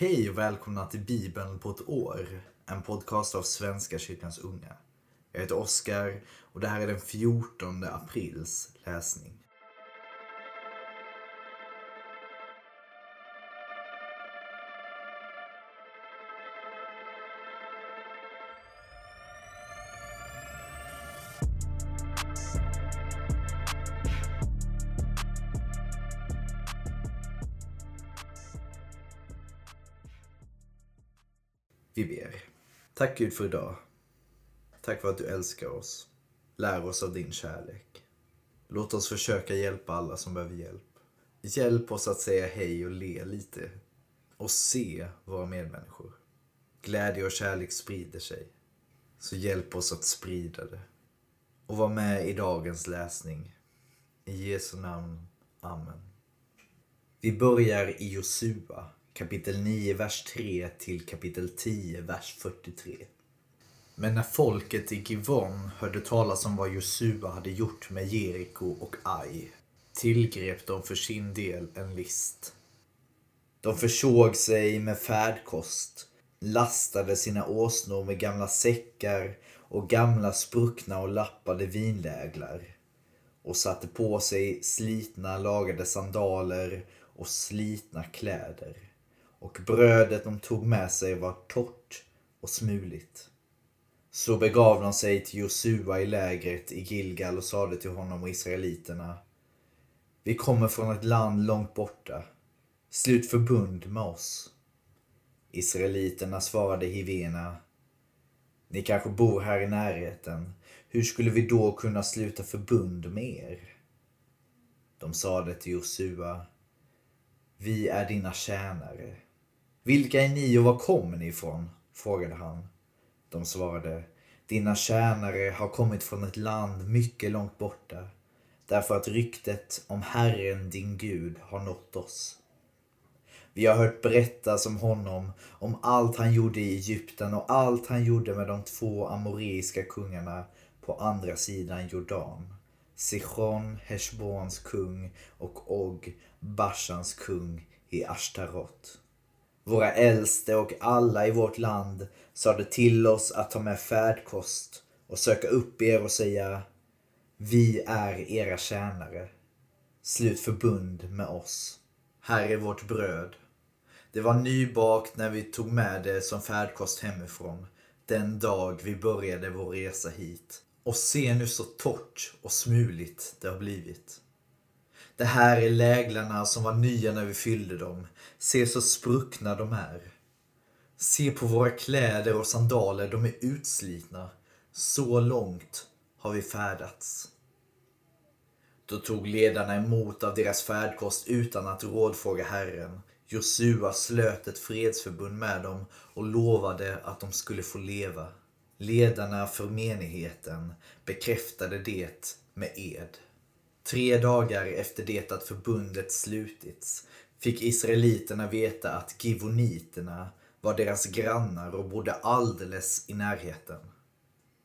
[0.00, 2.40] Hej och välkomna till Bibeln på ett år.
[2.66, 4.76] En podcast av Svenska kyrkans unga.
[5.32, 9.32] Jag heter Oskar och det här är den 14 aprils läsning.
[33.18, 33.76] Tack Gud för idag.
[34.80, 36.08] Tack för att du älskar oss.
[36.56, 38.02] Lär oss av din kärlek.
[38.68, 40.98] Låt oss försöka hjälpa alla som behöver hjälp.
[41.42, 43.70] Hjälp oss att säga hej och le lite.
[44.36, 46.12] Och se våra medmänniskor.
[46.82, 48.52] Glädje och kärlek sprider sig.
[49.18, 50.80] Så hjälp oss att sprida det.
[51.66, 53.56] Och var med i dagens läsning.
[54.24, 55.26] I Jesu namn.
[55.60, 56.00] Amen.
[57.20, 62.96] Vi börjar i Josua kapitel 9, vers 3 till kapitel 10, vers 43.
[63.94, 68.96] Men när folket i Givon hörde talas om vad Josua hade gjort med Jeriko och
[69.02, 69.48] Ai
[69.92, 72.54] tillgrep de för sin del en list.
[73.60, 76.06] De försåg sig med färdkost,
[76.40, 82.76] lastade sina åsnor med gamla säckar och gamla spruckna och lappade vinläglar
[83.42, 86.84] och satte på sig slitna lagade sandaler
[87.16, 88.87] och slitna kläder
[89.38, 92.04] och brödet de tog med sig var torrt
[92.40, 93.30] och smuligt.
[94.10, 98.28] Så begav de sig till Josua i lägret i Gilgal och sade till honom och
[98.28, 99.18] israeliterna.
[100.22, 102.24] Vi kommer från ett land långt borta.
[102.90, 104.50] Slut förbund med oss.
[105.50, 107.56] Israeliterna svarade Hivena.
[108.68, 110.54] Ni kanske bor här i närheten.
[110.88, 113.76] Hur skulle vi då kunna sluta förbund med er?
[114.98, 116.46] De sade till Josua.
[117.56, 119.16] Vi är dina tjänare.
[119.88, 121.70] Vilka är ni och var kommer ni ifrån?
[121.94, 122.68] frågade han.
[123.28, 124.02] De svarade.
[124.46, 128.08] Dina tjänare har kommit från ett land mycket långt borta.
[128.66, 132.38] Därför att ryktet om Herren din Gud har nått oss.
[133.52, 138.04] Vi har hört berättas om honom, om allt han gjorde i Egypten och allt han
[138.04, 140.44] gjorde med de två amoreiska kungarna
[140.80, 142.54] på andra sidan Jordan.
[142.94, 148.98] Sichon, Heshbons kung och Og, Bashans kung i Ashtarot.
[149.68, 155.18] Våra äldste och alla i vårt land sade till oss att ta med färdkost och
[155.18, 156.62] söka upp er och säga
[157.36, 159.28] Vi är era tjänare.
[160.02, 161.78] Slut förbund med oss.
[162.20, 163.36] Här är vårt bröd.
[164.12, 167.66] Det var nybakt när vi tog med det som färdkost hemifrån
[168.06, 170.62] den dag vi började vår resa hit.
[170.82, 174.20] Och se nu så torrt och smuligt det har blivit.
[175.18, 178.06] Det här är läglarna som var nya när vi fyllde dem.
[178.38, 180.00] Se så spruckna de är.
[180.96, 184.30] Se på våra kläder och sandaler, de är utslitna.
[184.72, 185.86] Så långt
[186.18, 187.28] har vi färdats.
[188.86, 193.00] Då tog ledarna emot av deras färdkost utan att rådfråga Herren.
[193.26, 198.26] Josua slöt ett fredsförbund med dem och lovade att de skulle få leva.
[198.78, 200.74] Ledarna för menigheten
[201.04, 203.18] bekräftade det med ed.
[203.90, 207.06] Tre dagar efter det att förbundet slutits
[207.40, 210.28] fick israeliterna veta att givoniterna
[210.60, 213.80] var deras grannar och bodde alldeles i närheten.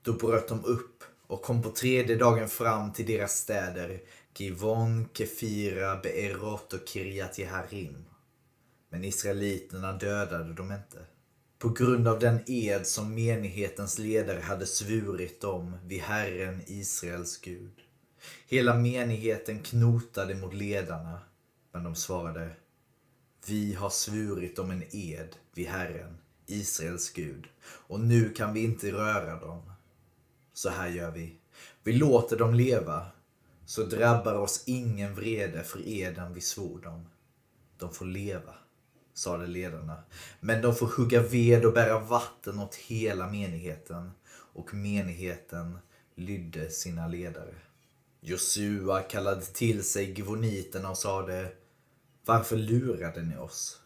[0.01, 4.01] Då bröt de upp och kom på tredje dagen fram till deras städer
[4.37, 8.05] Givon, Kefira, Beerot och Kiryat Jeharim.
[8.89, 11.05] Men israeliterna dödade dem inte.
[11.59, 17.83] På grund av den ed som menighetens ledare hade svurit dem vid Herren Israels Gud.
[18.47, 21.19] Hela menigheten knotade mot ledarna,
[21.71, 22.49] men de svarade
[23.47, 28.91] Vi har svurit om en ed vid Herren, Israels Gud, och nu kan vi inte
[28.91, 29.61] röra dem.
[30.53, 31.35] Så här gör vi.
[31.83, 33.07] Vi låter dem leva,
[33.65, 37.05] så drabbar oss ingen vrede för eden vi svor dem.
[37.77, 38.53] De får leva,
[39.13, 40.03] sade ledarna,
[40.39, 45.77] men de får hugga ved och bära vatten åt hela menigheten, och menigheten
[46.15, 47.55] lydde sina ledare.
[48.25, 51.51] Josua kallade till sig givoniterna och sade
[52.25, 53.79] Varför lurade ni oss?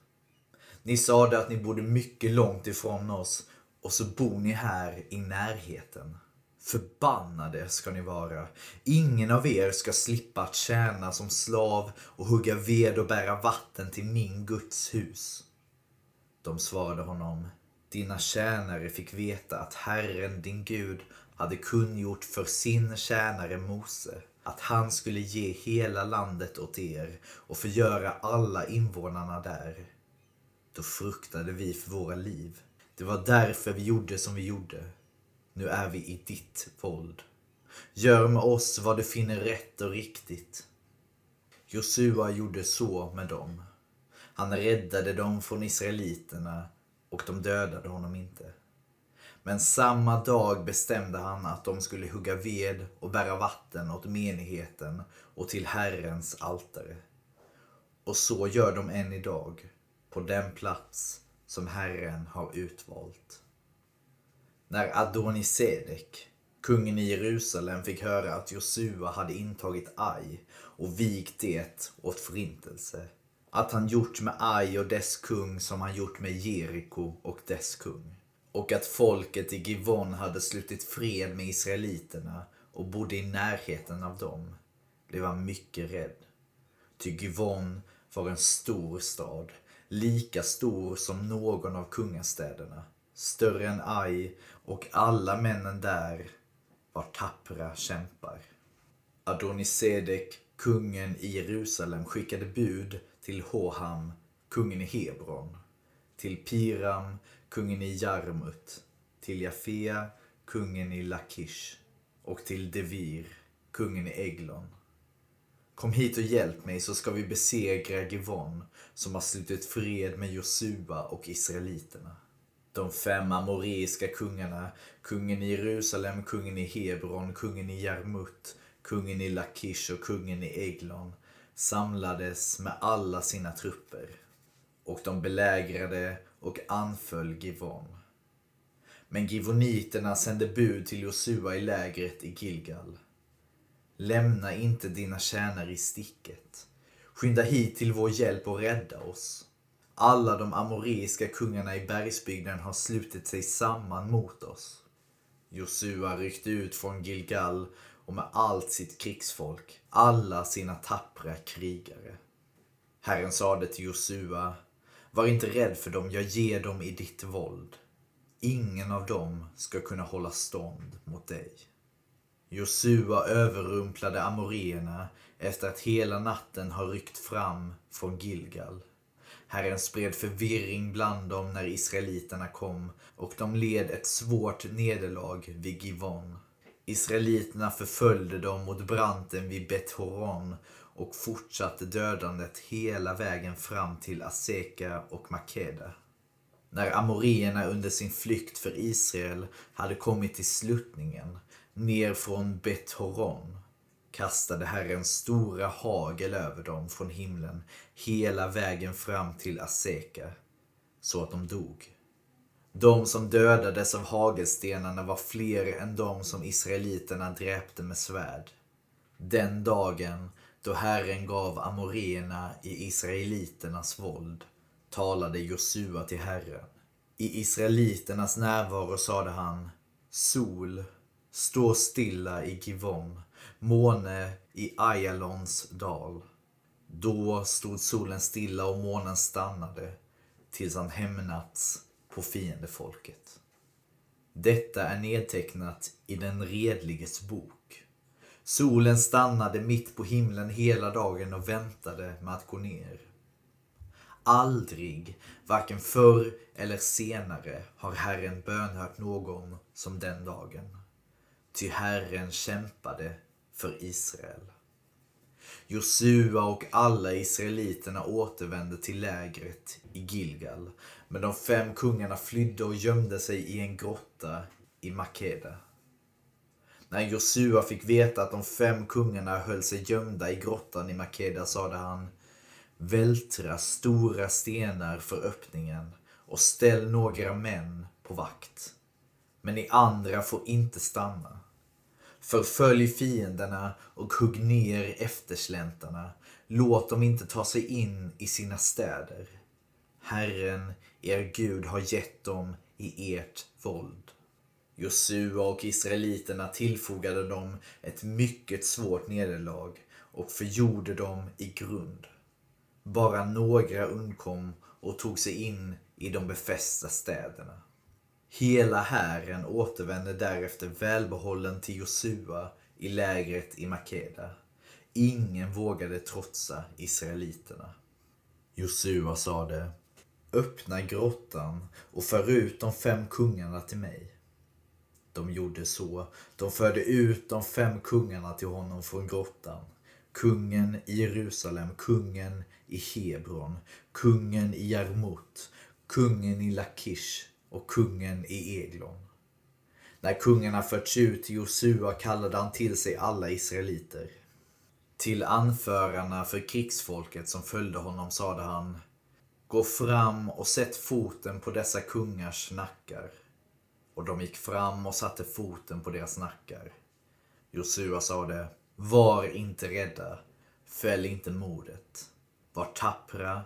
[0.83, 3.49] Ni sade att ni bodde mycket långt ifrån oss
[3.81, 6.17] och så bor ni här i närheten.
[6.61, 8.47] Förbannade ska ni vara.
[8.83, 13.91] Ingen av er ska slippa att tjäna som slav och hugga ved och bära vatten
[13.91, 15.43] till min Guds hus.
[16.41, 17.47] De svarade honom.
[17.89, 20.99] Dina tjänare fick veta att Herren, din Gud,
[21.35, 27.57] hade kungjort för sin tjänare Mose att han skulle ge hela landet åt er och
[27.57, 29.85] förgöra alla invånarna där.
[30.73, 32.61] då fruktade vi för våra liv.
[32.95, 34.83] Det var därför vi gjorde som vi gjorde.
[35.53, 37.21] Nu är vi i ditt våld.
[37.93, 40.67] Gör med oss vad du finner rätt och riktigt.
[41.67, 43.63] Josua gjorde så med dem.
[44.33, 46.69] Han räddade dem från israeliterna
[47.09, 48.53] och de dödade honom inte.
[49.47, 55.01] Men samma dag bestämde han att de skulle hugga ved och bära vatten åt menigheten
[55.35, 56.97] och till Herrens altare.
[58.03, 59.71] Och så gör de än idag,
[60.09, 63.41] på den plats som Herren har utvalt.
[64.67, 66.27] När Adonisedek,
[66.61, 73.07] kungen i Jerusalem, fick höra att Josua hade intagit Aj och vikt det åt förintelse,
[73.51, 77.75] att han gjort med Aj och dess kung som han gjort med Jeriko och dess
[77.75, 78.16] kung,
[78.57, 84.17] och att folket i Givon hade slutit fred med israeliterna och bodde i närheten av
[84.17, 84.55] dem,
[85.07, 86.15] blev han mycket rädd.
[86.97, 87.81] Ty Givon
[88.13, 89.51] var en stor stad,
[89.87, 92.83] lika stor som någon av kungastäderna,
[93.13, 96.29] större än Ai och alla männen där
[96.93, 98.39] var tappra kämpar.
[99.23, 104.11] Adonisedek, kungen i Jerusalem, skickade bud till Hoham,
[104.49, 105.57] kungen i Hebron,
[106.17, 107.17] till Piram,
[107.57, 108.83] kungen i Jarmut,
[109.21, 110.07] till Jafea,
[110.45, 111.77] kungen i Lakish
[112.23, 113.25] och till Devir,
[113.71, 114.67] kungen i Eglon.
[115.75, 118.63] Kom hit och hjälp mig så ska vi besegra Givon
[118.93, 122.15] som har slutit fred med Josua och israeliterna.
[122.73, 124.71] De fem amoreiska kungarna,
[125.01, 130.47] kungen i Jerusalem, kungen i Hebron, kungen i Jarmut, kungen i Lakish och kungen i
[130.47, 131.13] Eglon
[131.55, 134.09] samlades med alla sina trupper
[134.83, 137.97] och de belägrade och anföll Givon.
[139.09, 142.99] Men givoniterna sände bud till Josua i lägret i Gilgal.
[143.97, 146.67] Lämna inte dina tjänare i sticket.
[147.13, 149.45] Skynda hit till vår hjälp och rädda oss.
[149.95, 154.83] Alla de amoreiska kungarna i bergsbygden har slutit sig samman mot oss.
[155.49, 157.67] Josua ryckte ut från Gilgal
[158.05, 162.17] och med allt sitt krigsfolk, alla sina tappra krigare.
[163.01, 164.55] Herren sade till Josua,
[165.17, 167.75] var inte rädd för dem, jag ger dem i ditt våld.
[168.39, 171.51] Ingen av dem ska kunna hålla stånd mot dig.
[172.49, 175.07] Josua överrumplade amoreerna
[175.39, 178.81] efter att hela natten har ryckt fram från Gilgal.
[179.47, 185.83] Herren spred förvirring bland dem när israeliterna kom och de led ett svårt nederlag vid
[185.83, 186.37] Givon.
[186.85, 190.55] Israeliterna förföljde dem mot branten vid Bethoron
[190.97, 195.91] och fortsatte dödandet hela vägen fram till Aseka och Makeda.
[196.69, 201.39] När amoreerna under sin flykt för Israel hade kommit till sluttningen
[201.73, 203.57] ner från Bet-Horon
[204.11, 207.63] kastade Herren stora hagel över dem från himlen
[207.95, 210.31] hela vägen fram till Aseka,
[211.01, 211.85] så att de dog.
[212.71, 218.51] De som dödades av hagelstenarna var fler än de som israeliterna dräpte med svärd.
[219.17, 220.29] Den dagen
[220.67, 224.43] då Herren gav amoreerna i israeliternas våld
[224.89, 226.65] talade Josua till Herren.
[227.17, 229.69] I israeliternas närvaro sade han
[230.09, 230.83] Sol,
[231.31, 233.21] stå stilla i Givon
[233.59, 236.21] måne i Ayalons dal.
[236.87, 239.93] Då stod solen stilla och månen stannade
[240.51, 243.39] tills han hämnats på fiendefolket.
[244.33, 247.86] Detta är nedtecknat i den redliges bok.
[248.49, 252.99] Solen stannade mitt på himlen hela dagen och väntade med att gå ner.
[254.23, 260.77] Aldrig, varken förr eller senare, har Herren bönhört någon som den dagen.
[261.53, 263.13] Ty Herren kämpade
[263.53, 264.51] för Israel.
[265.67, 270.69] Josua och alla israeliterna återvände till lägret i Gilgal.
[271.07, 274.43] Men de fem kungarna flydde och gömde sig i en grotta
[274.81, 275.57] i Makeda.
[276.89, 281.45] När Josua fick veta att de fem kungarna höll sig gömda i grottan i Makeda
[281.45, 282.07] sade han
[282.77, 288.73] Vältra stora stenar för öppningen och ställ några män på vakt.
[289.41, 291.39] Men ni andra får inte stanna.
[292.21, 296.11] Förfölj fienderna och hugg ner eftersläntarna.
[296.47, 299.27] Låt dem inte ta sig in i sina städer.
[300.01, 304.11] Herren, er Gud, har gett dem i ert våld.
[304.79, 312.07] Josua och israeliterna tillfogade dem ett mycket svårt nederlag och förgjorde dem i grund.
[312.83, 317.61] Bara några undkom och tog sig in i de befästa städerna.
[318.29, 324.29] Hela hären återvände därefter välbehållen till Josua i lägret i Makeda.
[324.93, 327.73] Ingen vågade trotsa israeliterna.
[328.55, 329.71] Josua sade
[330.33, 334.16] öppna grottan och för ut de fem kungarna till mig.
[335.17, 336.07] De gjorde så.
[336.35, 339.65] De förde ut de fem kungarna till honom från grottan.
[340.11, 343.55] Kungen i Jerusalem, kungen i Hebron,
[343.91, 345.49] kungen i Jarmut,
[345.87, 348.97] kungen i Lakish och kungen i Eglon.
[350.01, 354.11] När kungarna förts ut till Josua kallade han till sig alla israeliter.
[354.97, 358.77] Till anförarna för krigsfolket som följde honom sade han
[359.47, 363.11] Gå fram och sätt foten på dessa kungars nackar.
[363.97, 366.73] Och de gick fram och satte foten på deras nackar.
[367.51, 370.19] Josua sade Var inte rädda,
[370.65, 372.09] fäll inte modet.
[372.53, 373.41] Var tappra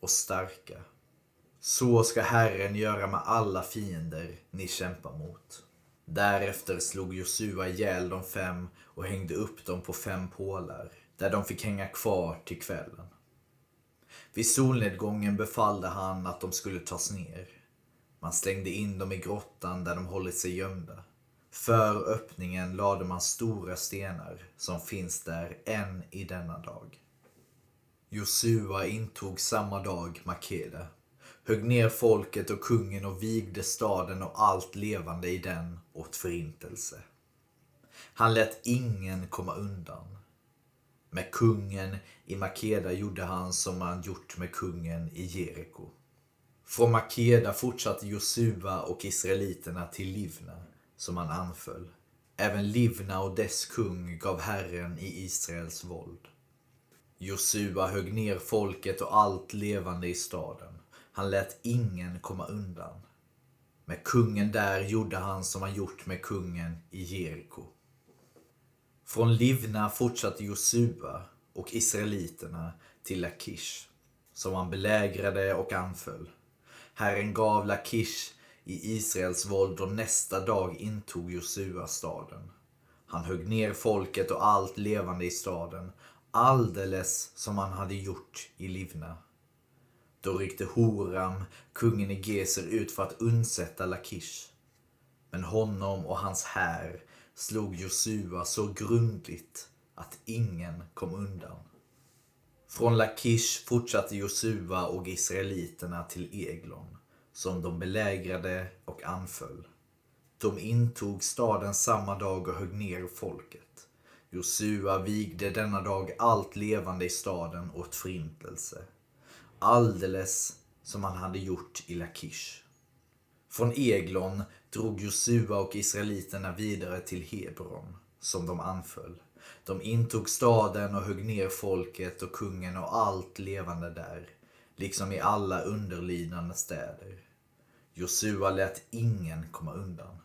[0.00, 0.78] och starka.
[1.60, 5.64] Så ska Herren göra med alla fiender ni kämpar mot.
[6.04, 11.44] Därefter slog Josua ihjäl de fem och hängde upp dem på fem pålar, där de
[11.44, 13.06] fick hänga kvar till kvällen.
[14.34, 17.57] Vid solnedgången befallde han att de skulle tas ner.
[18.20, 21.04] Man slängde in dem i grottan där de hållit sig gömda.
[21.50, 26.98] För öppningen lade man stora stenar som finns där än i denna dag.
[28.08, 30.86] Josua intog samma dag Makeda,
[31.44, 37.02] högg ner folket och kungen och vigde staden och allt levande i den åt förintelse.
[38.14, 40.18] Han lät ingen komma undan.
[41.10, 45.90] Med kungen i Makeda gjorde han som han gjort med kungen i Jeriko.
[46.68, 50.62] Från Makeda fortsatte Josua och israeliterna till Livna,
[50.96, 51.88] som han anföll.
[52.36, 56.28] Även Livna och dess kung gav Herren i Israels våld.
[57.18, 60.78] Josua högg ner folket och allt levande i staden.
[61.12, 63.00] Han lät ingen komma undan.
[63.84, 67.66] Med kungen där gjorde han som han gjort med kungen i Jeriko.
[69.04, 71.22] Från Livna fortsatte Josua
[71.52, 72.72] och israeliterna
[73.02, 73.88] till Lakish,
[74.32, 76.28] som han belägrade och anföll.
[76.98, 82.50] Herren gav Lakish i Israels våld och nästa dag intog Josua staden.
[83.06, 85.92] Han högg ner folket och allt levande i staden,
[86.30, 89.16] alldeles som han hade gjort i Livna.
[90.20, 94.52] Då ryckte Horam, kungen i Geser, ut för att undsätta Lakish.
[95.30, 97.02] Men honom och hans här
[97.34, 101.67] slog Josua så grundligt att ingen kom undan.
[102.70, 106.96] Från Lakish fortsatte Josua och israeliterna till Eglon,
[107.32, 109.66] som de belägrade och anföll.
[110.38, 113.88] De intog staden samma dag och högg ner folket.
[114.30, 118.84] Josua vigde denna dag allt levande i staden åt förintelse,
[119.58, 122.62] alldeles som han hade gjort i Lakish.
[123.50, 129.14] Från Eglon drog Josua och israeliterna vidare till Hebron, som de anföll.
[129.64, 134.28] De intog staden och högg ner folket och kungen och allt levande där,
[134.76, 137.18] liksom i alla underlydande städer.
[137.94, 140.18] Josua lät ingen komma undan.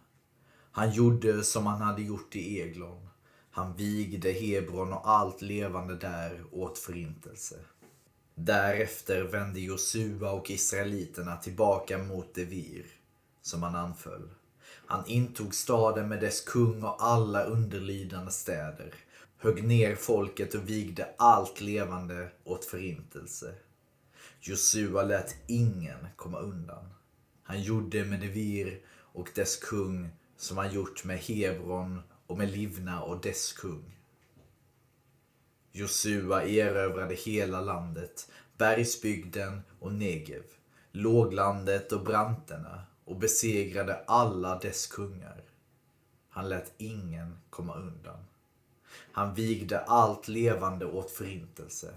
[0.71, 3.09] Han gjorde som han hade gjort i Eglon.
[3.51, 7.55] Han vigde Hebron och allt levande där åt förintelse.
[8.35, 12.85] Därefter vände Josua och israeliterna tillbaka mot Devir
[13.41, 14.29] som han anföll.
[14.85, 18.93] Han intog staden med dess kung och alla underlydande städer,
[19.43, 23.55] högg ner folket och vigde allt levande åt förintelse.
[24.41, 26.89] Josua lät ingen komma undan.
[27.43, 33.01] Han gjorde med Devir och dess kung som han gjort med Hebron och med Livna
[33.01, 33.97] och dess kung.
[35.71, 40.43] Josua erövrade hela landet, bergsbygden och Negev,
[40.91, 45.43] låglandet och branterna och besegrade alla dess kungar.
[46.29, 48.25] Han lät ingen komma undan.
[49.15, 51.93] Han vigde allt levande åt förintelse,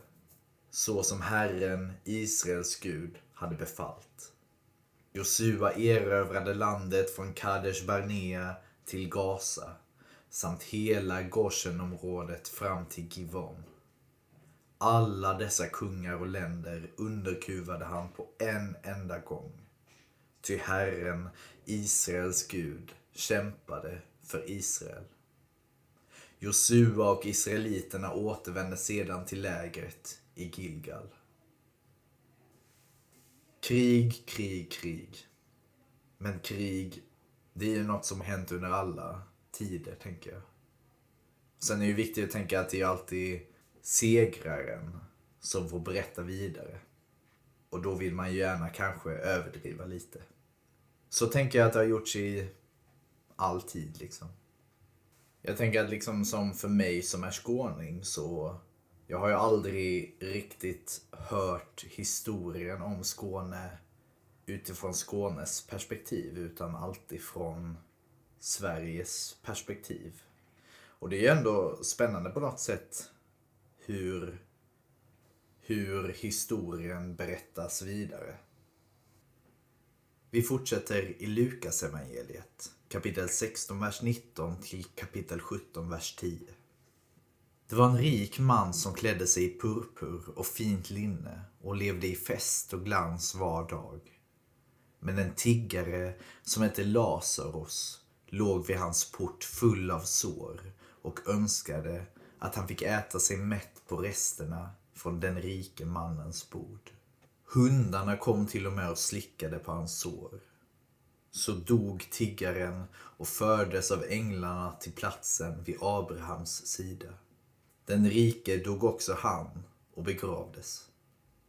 [0.70, 4.32] så som Herren, Israels Gud, hade befallt.
[5.12, 8.54] Josua erövrade landet från Kadesh Barnea
[8.84, 9.70] till Gaza
[10.30, 13.64] samt hela Goshenområdet fram till Givon.
[14.78, 19.52] Alla dessa kungar och länder underkuvade han på en enda gång.
[20.40, 21.28] Ty Herren,
[21.64, 25.04] Israels Gud, kämpade för Israel.
[26.38, 31.08] Josua och israeliterna återvände sedan till lägret i Gilgal.
[33.60, 35.16] Krig, krig, krig.
[36.18, 37.02] Men krig,
[37.52, 40.42] det är ju något som hänt under alla tider, tänker jag.
[41.58, 43.40] Sen är det viktigt att tänka att det är alltid
[43.82, 44.98] segraren
[45.40, 46.78] som får berätta vidare.
[47.70, 50.22] Och då vill man ju gärna kanske överdriva lite.
[51.08, 52.48] Så tänker jag att det har gjorts i
[53.36, 54.28] all tid liksom.
[55.48, 58.56] Jag tänker att liksom som för mig som är skåning så
[59.06, 63.78] jag har ju aldrig riktigt hört historien om Skåne
[64.46, 67.76] utifrån Skånes perspektiv utan alltid från
[68.38, 70.22] Sveriges perspektiv.
[70.88, 73.10] Och det är ju ändå spännande på något sätt
[73.78, 74.38] hur,
[75.60, 78.36] hur historien berättas vidare.
[80.30, 86.38] Vi fortsätter i Lukas evangeliet kapitel 16, vers 19 till kapitel 17, vers 10.
[87.68, 92.06] Det var en rik man som klädde sig i purpur och fint linne och levde
[92.06, 94.00] i fest och glans var dag.
[95.00, 100.60] Men en tiggare som hette Lazarus låg vid hans port full av sår
[101.02, 102.06] och önskade
[102.38, 106.90] att han fick äta sig mätt på resterna från den rike mannens bord.
[107.54, 110.40] Hundarna kom till och med och slickade på hans sår.
[111.36, 117.08] Så dog tiggaren och fördes av änglarna till platsen vid Abrahams sida.
[117.84, 119.62] Den rike dog också han
[119.94, 120.88] och begravdes.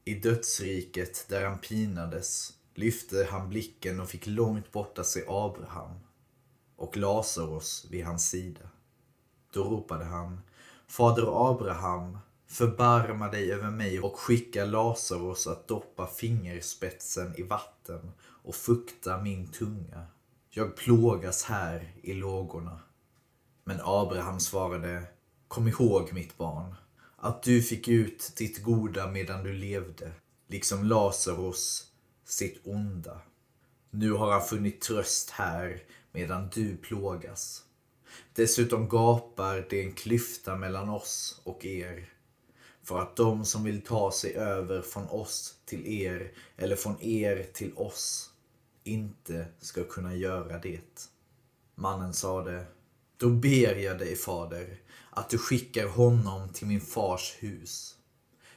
[0.05, 5.99] I dödsriket där han pinades lyfte han blicken och fick långt borta se Abraham
[6.75, 8.69] och Lazarus vid hans sida.
[9.53, 10.41] Då ropade han
[10.87, 12.17] Fader Abraham,
[12.47, 19.47] förbarma dig över mig och skicka Lazarus att doppa fingerspetsen i vatten och fukta min
[19.47, 20.05] tunga.
[20.49, 22.79] Jag plågas här i lågorna.
[23.63, 25.03] Men Abraham svarade
[25.47, 26.75] Kom ihåg mitt barn,
[27.15, 30.11] att du fick ut ditt goda medan du levde,
[30.47, 31.91] liksom Lazarus
[32.25, 33.21] sitt onda.
[33.89, 37.63] Nu har han funnit tröst här medan du plågas.
[38.33, 42.09] Dessutom gapar det en klyfta mellan oss och er.
[42.87, 47.47] För att de som vill ta sig över från oss till er eller från er
[47.53, 48.31] till oss
[48.83, 51.09] inte ska kunna göra det.
[51.75, 52.65] Mannen sade,
[53.17, 54.79] då ber jag dig fader
[55.09, 57.97] att du skickar honom till min fars hus.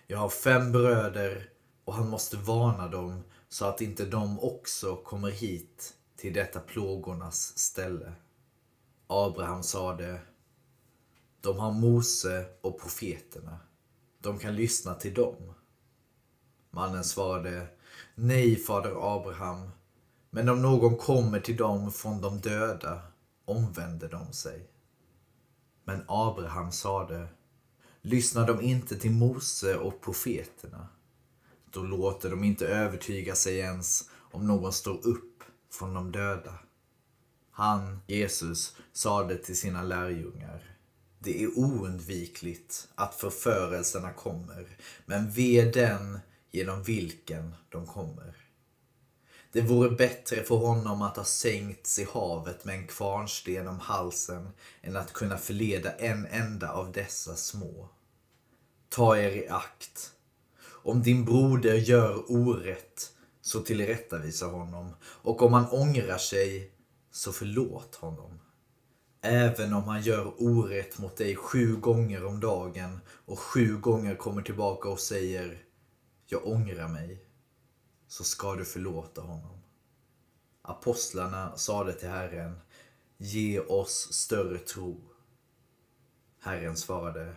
[0.06, 1.50] Jag har fem bröder
[1.84, 7.58] och han måste varna dem så att inte de också kommer hit till detta plågornas
[7.58, 8.12] ställe.
[9.06, 10.20] Abraham sade,
[11.40, 13.58] de har Mose och profeterna.
[14.20, 15.54] De kan lyssna till dem.
[16.70, 17.66] Mannen svarade,
[18.14, 19.70] nej fader Abraham,
[20.30, 23.02] men om någon kommer till dem från de döda
[23.44, 24.70] omvänder de sig.
[25.84, 27.28] Men Abraham sade,
[28.02, 30.88] lyssnar de inte till Mose och profeterna,
[31.70, 36.58] då låter de inte övertyga sig ens om någon står upp från de döda.
[37.50, 40.69] Han, Jesus, sade till sina lärjungar,
[41.22, 44.66] det är oundvikligt att förförelserna kommer,
[45.06, 48.36] men ve den genom vilken de kommer.
[49.52, 54.48] Det vore bättre för honom att ha sänkts i havet med en kvarnsten om halsen
[54.82, 57.88] än att kunna förleda en enda av dessa små.
[58.88, 60.12] Ta er i akt.
[60.62, 64.94] Om din broder gör orätt, så tillrättavisa honom.
[65.02, 66.70] Och om han ångrar sig,
[67.10, 68.39] så förlåt honom.
[69.22, 74.42] Även om han gör orätt mot dig sju gånger om dagen och sju gånger kommer
[74.42, 75.62] tillbaka och säger
[76.26, 77.24] Jag ångrar mig
[78.08, 79.62] så ska du förlåta honom.
[80.62, 82.60] Apostlarna sade till Herren,
[83.18, 85.00] ge oss större tro.
[86.40, 87.34] Herren svarade,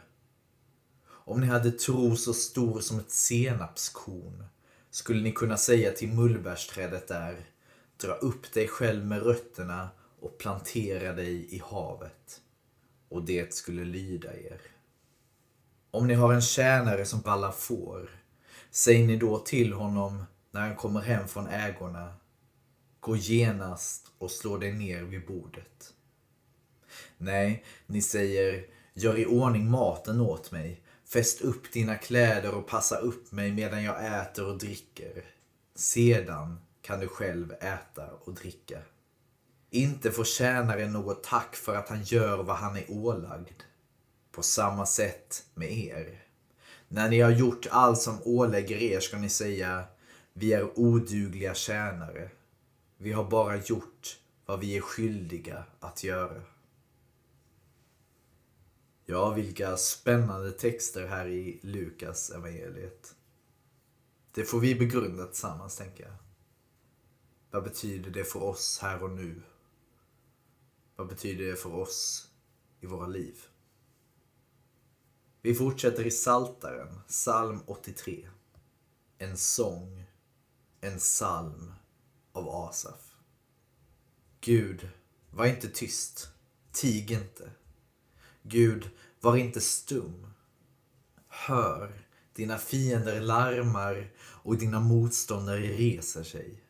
[1.06, 4.46] om ni hade tro så stor som ett senapskorn
[4.90, 7.46] skulle ni kunna säga till mullbärsträdet där,
[7.98, 9.90] dra upp dig själv med rötterna
[10.24, 12.42] och plantera dig i havet.
[13.10, 14.62] Och det skulle lyda er.
[15.92, 18.10] Om ni har en tjänare som ballar får,
[18.72, 22.14] säg ni då till honom när han kommer hem från ägorna,
[23.00, 25.94] gå genast och slå dig ner vid bordet.
[27.18, 32.96] Nej, ni säger, gör i ordning maten åt mig, fäst upp dina kläder och passa
[32.96, 35.26] upp mig medan jag äter och dricker.
[35.76, 38.80] Sedan kan du själv äta och dricka.
[39.74, 43.62] Inte får tjänaren något tack för att han gör vad han är ålagd.
[44.32, 46.24] På samma sätt med er.
[46.88, 49.84] När ni har gjort allt som ålägger er ska ni säga
[50.34, 52.30] vi är odugliga tjänare.
[52.98, 56.42] Vi har bara gjort vad vi är skyldiga att göra.
[59.06, 63.16] Ja, vilka spännande texter här i Lukas evangeliet.
[64.34, 66.14] Det får vi begrunda tillsammans, tänker jag.
[67.52, 69.42] Vad betyder det för oss här och nu?
[70.96, 72.28] Vad betyder det för oss
[72.82, 73.42] i våra liv?
[75.42, 78.30] Vi fortsätter i Saltaren, psalm 83.
[79.18, 80.04] En sång
[80.84, 81.74] en psalm
[82.32, 83.16] av Asaf.
[84.42, 84.90] Gud,
[85.32, 86.30] var inte tyst.
[86.72, 87.52] Tig inte.
[88.42, 90.28] Gud, var inte stum.
[91.28, 96.63] Hör, dina fiender larmar och dina motståndare reser sig.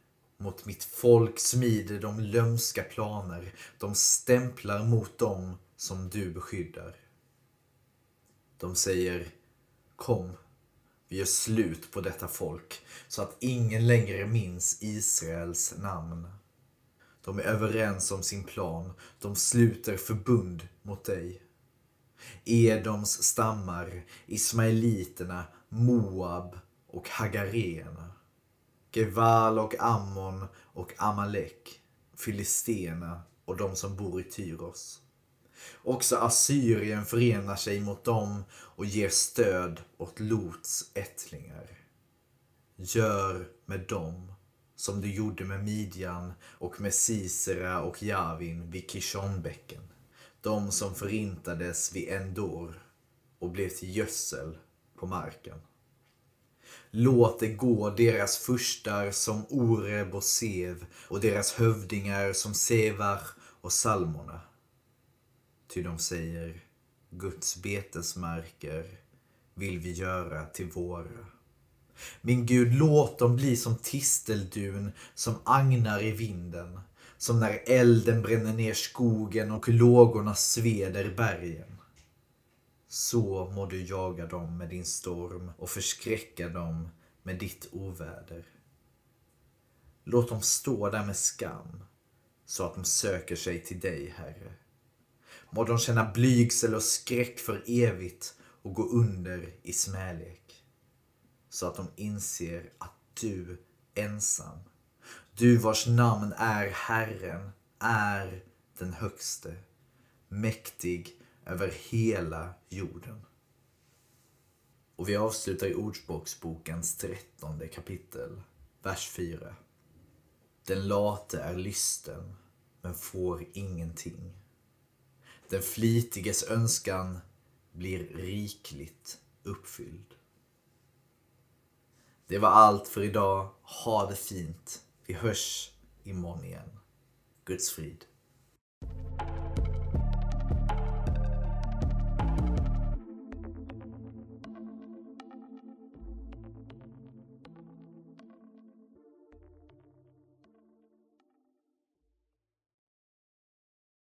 [0.44, 3.54] Mot mitt folk smider de lömska planer.
[3.80, 6.96] De stämplar mot dem som du beskyddar.
[8.58, 9.28] De säger
[9.96, 10.32] Kom,
[11.08, 16.28] vi gör slut på detta folk så att ingen längre minns Israels namn.
[17.24, 18.94] De är överens om sin plan.
[19.20, 21.42] De sluter förbund mot dig.
[22.46, 28.03] Edoms stammar, Ismaeliterna, Moab och Hagareerna.
[28.94, 31.80] Geval och Ammon och Amalek,
[32.18, 35.02] Filistena och de som bor i Tyros.
[35.84, 41.80] Också Assyrien förenar sig mot dem och ger stöd åt Lots ättlingar.
[42.76, 44.34] Gör med dem
[44.76, 49.84] som du gjorde med Midjan och med Sisera och Javin vid Kishonbäcken.
[50.42, 52.88] De som förintades vid Endor
[53.40, 54.58] och blev till gödsel
[54.96, 55.58] på marken.
[56.96, 63.22] Låt det gå deras furstar som Oreb och Sev och deras hövdingar som Sevar
[63.62, 64.42] och Salmona.
[65.74, 66.64] Ty de säger,
[67.10, 68.86] Guds betesmarker
[69.54, 71.26] vill vi göra till våra.
[72.22, 76.80] Min Gud, låt dem bli som tisteldun som agnar i vinden.
[77.18, 81.78] Som när elden bränner ner skogen och lågorna sveder bergen.
[82.94, 86.90] Så må du jaga dem med din storm och förskräcka dem
[87.24, 88.46] med ditt oväder.
[90.04, 91.84] Låt dem stå där med skam
[92.46, 94.54] så att de söker sig till dig, Herre.
[95.50, 100.64] Må de känna blygsel och skräck för evigt och gå under i smälek.
[101.50, 104.60] Så att de inser att du ensam,
[105.36, 108.44] du vars namn är Herren, är
[108.78, 109.56] den högste,
[110.28, 113.26] mäktig över hela jorden.
[114.96, 118.42] Och vi avslutar i Ordspråksbokens trettonde kapitel,
[118.82, 119.56] vers 4.
[120.66, 122.36] Den late är lysten,
[122.82, 124.34] men får ingenting.
[125.50, 127.20] Den flitiges önskan
[127.72, 130.16] blir rikligt uppfylld.
[132.28, 133.50] Det var allt för idag.
[133.62, 134.84] Ha det fint.
[135.06, 135.72] Vi hörs
[136.04, 136.80] imorgon igen.
[137.46, 138.06] Guds frid.